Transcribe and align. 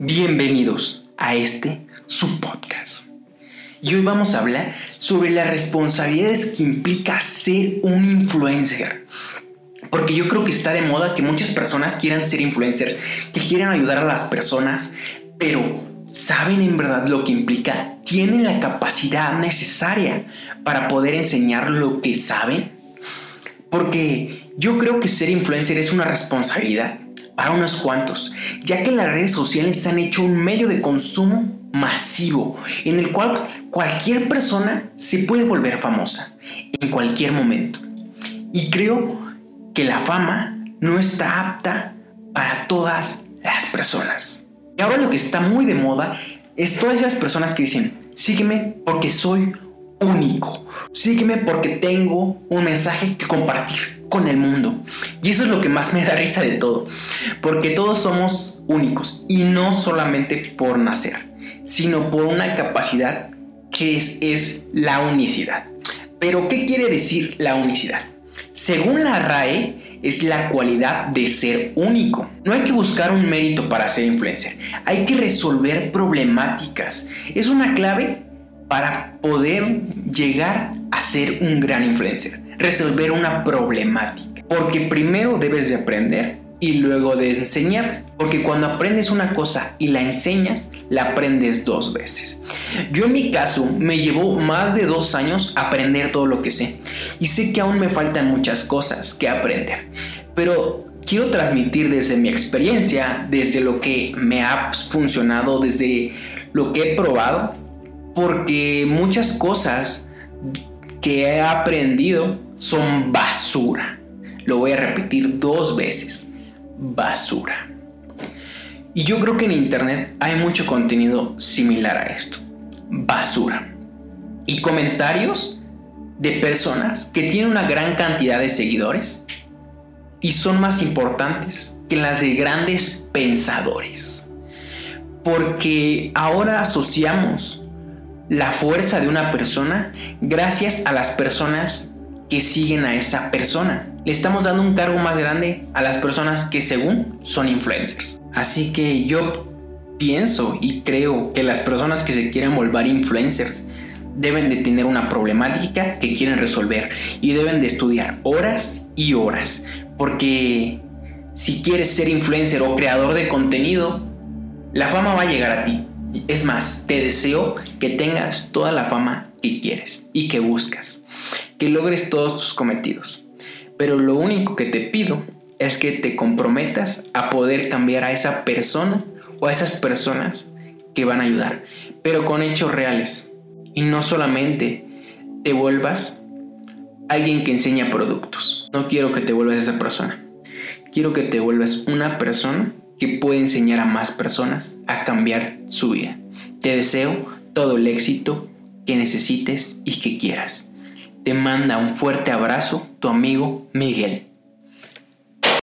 Bienvenidos 0.00 1.08
a 1.16 1.36
este, 1.36 1.86
su 2.08 2.40
podcast. 2.40 3.10
Y 3.80 3.94
hoy 3.94 4.00
vamos 4.00 4.34
a 4.34 4.40
hablar 4.40 4.74
sobre 4.98 5.30
las 5.30 5.48
responsabilidades 5.48 6.46
que 6.46 6.64
implica 6.64 7.20
ser 7.20 7.78
un 7.82 8.04
influencer. 8.04 9.06
Porque 9.90 10.12
yo 10.12 10.26
creo 10.26 10.44
que 10.44 10.50
está 10.50 10.72
de 10.72 10.82
moda 10.82 11.14
que 11.14 11.22
muchas 11.22 11.52
personas 11.52 11.98
quieran 11.98 12.24
ser 12.24 12.40
influencers, 12.40 12.96
que 13.32 13.40
quieran 13.40 13.70
ayudar 13.70 13.98
a 13.98 14.04
las 14.04 14.24
personas, 14.24 14.92
pero 15.38 15.84
¿saben 16.10 16.60
en 16.60 16.76
verdad 16.76 17.06
lo 17.06 17.22
que 17.22 17.30
implica? 17.30 17.98
¿Tienen 18.04 18.42
la 18.42 18.58
capacidad 18.58 19.38
necesaria 19.38 20.26
para 20.64 20.88
poder 20.88 21.14
enseñar 21.14 21.70
lo 21.70 22.00
que 22.00 22.16
saben? 22.16 22.72
Porque 23.70 24.43
yo 24.56 24.78
creo 24.78 25.00
que 25.00 25.08
ser 25.08 25.30
influencer 25.30 25.78
es 25.78 25.92
una 25.92 26.04
responsabilidad 26.04 26.98
para 27.34 27.50
unos 27.50 27.76
cuantos, 27.78 28.32
ya 28.62 28.82
que 28.82 28.92
las 28.92 29.08
redes 29.08 29.32
sociales 29.32 29.84
han 29.86 29.98
hecho 29.98 30.22
un 30.22 30.36
medio 30.36 30.68
de 30.68 30.80
consumo 30.80 31.58
masivo 31.72 32.56
en 32.84 33.00
el 33.00 33.10
cual 33.10 33.48
cualquier 33.70 34.28
persona 34.28 34.90
se 34.96 35.20
puede 35.20 35.42
volver 35.42 35.78
famosa 35.78 36.38
en 36.80 36.90
cualquier 36.90 37.32
momento. 37.32 37.80
Y 38.52 38.70
creo 38.70 39.20
que 39.74 39.84
la 39.84 39.98
fama 39.98 40.64
no 40.80 40.98
está 41.00 41.40
apta 41.40 41.94
para 42.32 42.68
todas 42.68 43.26
las 43.42 43.66
personas. 43.66 44.46
Y 44.78 44.82
ahora 44.82 44.98
lo 44.98 45.10
que 45.10 45.16
está 45.16 45.40
muy 45.40 45.64
de 45.64 45.74
moda 45.74 46.16
es 46.56 46.78
todas 46.78 46.96
esas 46.96 47.16
personas 47.16 47.54
que 47.54 47.64
dicen, 47.64 48.10
sígueme 48.14 48.76
porque 48.86 49.10
soy 49.10 49.52
único. 50.00 50.66
Sígueme 50.92 51.38
porque 51.38 51.70
tengo 51.70 52.40
un 52.48 52.62
mensaje 52.62 53.16
que 53.16 53.26
compartir 53.26 54.03
con 54.14 54.28
el 54.28 54.36
mundo. 54.36 54.78
Y 55.24 55.30
eso 55.30 55.42
es 55.42 55.50
lo 55.50 55.60
que 55.60 55.68
más 55.68 55.92
me 55.92 56.04
da 56.04 56.14
risa 56.14 56.40
de 56.40 56.52
todo. 56.52 56.86
Porque 57.40 57.70
todos 57.70 58.00
somos 58.00 58.62
únicos. 58.68 59.26
Y 59.28 59.42
no 59.42 59.80
solamente 59.80 60.54
por 60.56 60.78
nacer, 60.78 61.34
sino 61.64 62.12
por 62.12 62.26
una 62.26 62.54
capacidad 62.54 63.30
que 63.72 63.98
es, 63.98 64.18
es 64.20 64.68
la 64.72 65.00
unicidad. 65.00 65.64
Pero, 66.20 66.48
¿qué 66.48 66.64
quiere 66.64 66.88
decir 66.88 67.34
la 67.38 67.56
unicidad? 67.56 68.02
Según 68.52 69.02
la 69.02 69.18
RAE, 69.18 69.98
es 70.04 70.22
la 70.22 70.48
cualidad 70.48 71.08
de 71.08 71.26
ser 71.26 71.72
único. 71.74 72.30
No 72.44 72.52
hay 72.52 72.60
que 72.60 72.70
buscar 72.70 73.10
un 73.10 73.28
mérito 73.28 73.68
para 73.68 73.88
ser 73.88 74.04
influencer, 74.04 74.56
hay 74.84 75.04
que 75.06 75.16
resolver 75.16 75.90
problemáticas. 75.90 77.08
Es 77.34 77.48
una 77.48 77.74
clave 77.74 78.22
para 78.68 79.18
poder 79.20 79.82
llegar 80.08 80.72
a 80.92 81.00
ser 81.00 81.38
un 81.42 81.58
gran 81.58 81.84
influencer, 81.84 82.43
resolver 82.58 83.12
una 83.12 83.44
problemática. 83.44 84.44
Porque 84.48 84.80
primero 84.80 85.38
debes 85.38 85.68
de 85.68 85.76
aprender 85.76 86.38
y 86.60 86.74
luego 86.74 87.16
de 87.16 87.38
enseñar. 87.38 88.04
Porque 88.18 88.42
cuando 88.42 88.66
aprendes 88.66 89.10
una 89.10 89.34
cosa 89.34 89.74
y 89.78 89.88
la 89.88 90.00
enseñas, 90.00 90.68
la 90.90 91.10
aprendes 91.10 91.64
dos 91.64 91.92
veces. 91.92 92.38
Yo 92.92 93.06
en 93.06 93.12
mi 93.12 93.30
caso 93.30 93.70
me 93.78 93.98
llevó 93.98 94.38
más 94.38 94.74
de 94.74 94.86
dos 94.86 95.14
años 95.14 95.52
aprender 95.56 96.12
todo 96.12 96.26
lo 96.26 96.42
que 96.42 96.50
sé. 96.50 96.80
Y 97.20 97.26
sé 97.26 97.52
que 97.52 97.60
aún 97.60 97.78
me 97.78 97.88
faltan 97.88 98.30
muchas 98.30 98.64
cosas 98.64 99.14
que 99.14 99.28
aprender. 99.28 99.88
Pero 100.34 100.86
quiero 101.06 101.30
transmitir 101.30 101.90
desde 101.90 102.16
mi 102.16 102.28
experiencia, 102.28 103.26
desde 103.30 103.60
lo 103.60 103.80
que 103.80 104.12
me 104.16 104.42
ha 104.42 104.72
funcionado, 104.72 105.58
desde 105.58 106.14
lo 106.52 106.72
que 106.72 106.92
he 106.92 106.96
probado 106.96 107.64
porque 108.14 108.86
muchas 108.88 109.36
cosas 109.36 110.08
que 111.00 111.24
he 111.24 111.40
aprendido 111.40 112.38
son 112.56 113.12
basura. 113.12 113.98
Lo 114.44 114.58
voy 114.58 114.72
a 114.72 114.76
repetir 114.76 115.38
dos 115.38 115.76
veces. 115.76 116.30
Basura. 116.78 117.68
Y 118.94 119.04
yo 119.04 119.18
creo 119.18 119.36
que 119.36 119.46
en 119.46 119.52
Internet 119.52 120.14
hay 120.20 120.36
mucho 120.36 120.66
contenido 120.66 121.38
similar 121.40 121.96
a 121.96 122.04
esto. 122.04 122.38
Basura. 122.90 123.74
Y 124.46 124.60
comentarios 124.60 125.60
de 126.18 126.32
personas 126.32 127.06
que 127.06 127.24
tienen 127.24 127.50
una 127.50 127.66
gran 127.66 127.96
cantidad 127.96 128.38
de 128.38 128.48
seguidores 128.48 129.22
y 130.20 130.32
son 130.32 130.60
más 130.60 130.82
importantes 130.82 131.78
que 131.88 131.96
las 131.96 132.20
de 132.20 132.34
grandes 132.34 133.08
pensadores. 133.12 134.30
Porque 135.22 136.12
ahora 136.14 136.60
asociamos 136.60 137.64
la 138.28 138.52
fuerza 138.52 139.00
de 139.00 139.08
una 139.08 139.30
persona 139.30 139.92
gracias 140.20 140.86
a 140.86 140.92
las 140.92 141.12
personas 141.12 141.93
que 142.28 142.40
siguen 142.40 142.84
a 142.84 142.94
esa 142.94 143.30
persona. 143.30 143.88
Le 144.04 144.12
estamos 144.12 144.44
dando 144.44 144.62
un 144.62 144.74
cargo 144.74 144.98
más 144.98 145.16
grande 145.16 145.66
a 145.74 145.82
las 145.82 145.98
personas 145.98 146.48
que 146.48 146.60
según 146.60 147.18
son 147.22 147.48
influencers. 147.48 148.20
Así 148.32 148.72
que 148.72 149.04
yo 149.04 149.50
pienso 149.98 150.58
y 150.60 150.80
creo 150.80 151.32
que 151.32 151.42
las 151.42 151.60
personas 151.60 152.02
que 152.02 152.12
se 152.12 152.30
quieren 152.30 152.54
volver 152.54 152.86
influencers 152.86 153.64
deben 154.16 154.48
de 154.48 154.56
tener 154.56 154.84
una 154.84 155.08
problemática 155.08 155.98
que 155.98 156.14
quieren 156.14 156.38
resolver 156.38 156.90
y 157.20 157.32
deben 157.32 157.60
de 157.60 157.66
estudiar 157.66 158.18
horas 158.22 158.86
y 158.96 159.14
horas. 159.14 159.64
Porque 159.96 160.80
si 161.34 161.62
quieres 161.62 161.90
ser 161.90 162.08
influencer 162.08 162.62
o 162.62 162.76
creador 162.76 163.14
de 163.14 163.28
contenido, 163.28 164.06
la 164.72 164.88
fama 164.88 165.14
va 165.14 165.22
a 165.22 165.26
llegar 165.26 165.52
a 165.52 165.64
ti 165.64 165.86
es 166.28 166.44
más, 166.44 166.84
te 166.86 167.00
deseo 167.00 167.56
que 167.80 167.90
tengas 167.90 168.50
toda 168.52 168.72
la 168.72 168.84
fama 168.84 169.30
que 169.42 169.60
quieres 169.60 170.08
y 170.12 170.28
que 170.28 170.40
buscas, 170.40 171.02
que 171.64 171.70
logres 171.70 172.10
todos 172.10 172.34
tus 172.34 172.52
cometidos. 172.52 173.24
Pero 173.78 173.98
lo 173.98 174.16
único 174.16 174.54
que 174.54 174.66
te 174.66 174.80
pido 174.80 175.22
es 175.58 175.78
que 175.78 175.92
te 175.92 176.14
comprometas 176.14 177.06
a 177.14 177.30
poder 177.30 177.70
cambiar 177.70 178.04
a 178.04 178.12
esa 178.12 178.44
persona 178.44 179.02
o 179.40 179.46
a 179.46 179.52
esas 179.52 179.72
personas 179.72 180.44
que 180.94 181.06
van 181.06 181.22
a 181.22 181.24
ayudar, 181.24 181.64
pero 182.02 182.26
con 182.26 182.42
hechos 182.42 182.70
reales. 182.70 183.32
Y 183.72 183.80
no 183.80 184.02
solamente 184.02 184.84
te 185.42 185.54
vuelvas 185.54 186.22
alguien 187.08 187.44
que 187.44 187.52
enseña 187.52 187.88
productos. 187.88 188.68
No 188.74 188.86
quiero 188.88 189.14
que 189.14 189.22
te 189.22 189.32
vuelvas 189.32 189.62
esa 189.62 189.78
persona. 189.78 190.22
Quiero 190.92 191.14
que 191.14 191.22
te 191.22 191.40
vuelvas 191.40 191.86
una 191.88 192.18
persona 192.18 192.74
que 192.98 193.20
puede 193.22 193.40
enseñar 193.40 193.80
a 193.80 193.86
más 193.86 194.10
personas 194.10 194.76
a 194.86 195.06
cambiar 195.06 195.60
su 195.68 195.92
vida. 195.92 196.18
Te 196.60 196.76
deseo 196.76 197.24
todo 197.54 197.78
el 197.78 197.86
éxito 197.86 198.50
que 198.84 198.96
necesites 198.96 199.80
y 199.86 200.00
que 200.00 200.18
quieras. 200.18 200.66
Te 201.24 201.32
manda 201.32 201.78
un 201.78 201.94
fuerte 201.96 202.30
abrazo 202.32 202.86
tu 202.98 203.08
amigo 203.08 203.66
Miguel. 203.72 204.33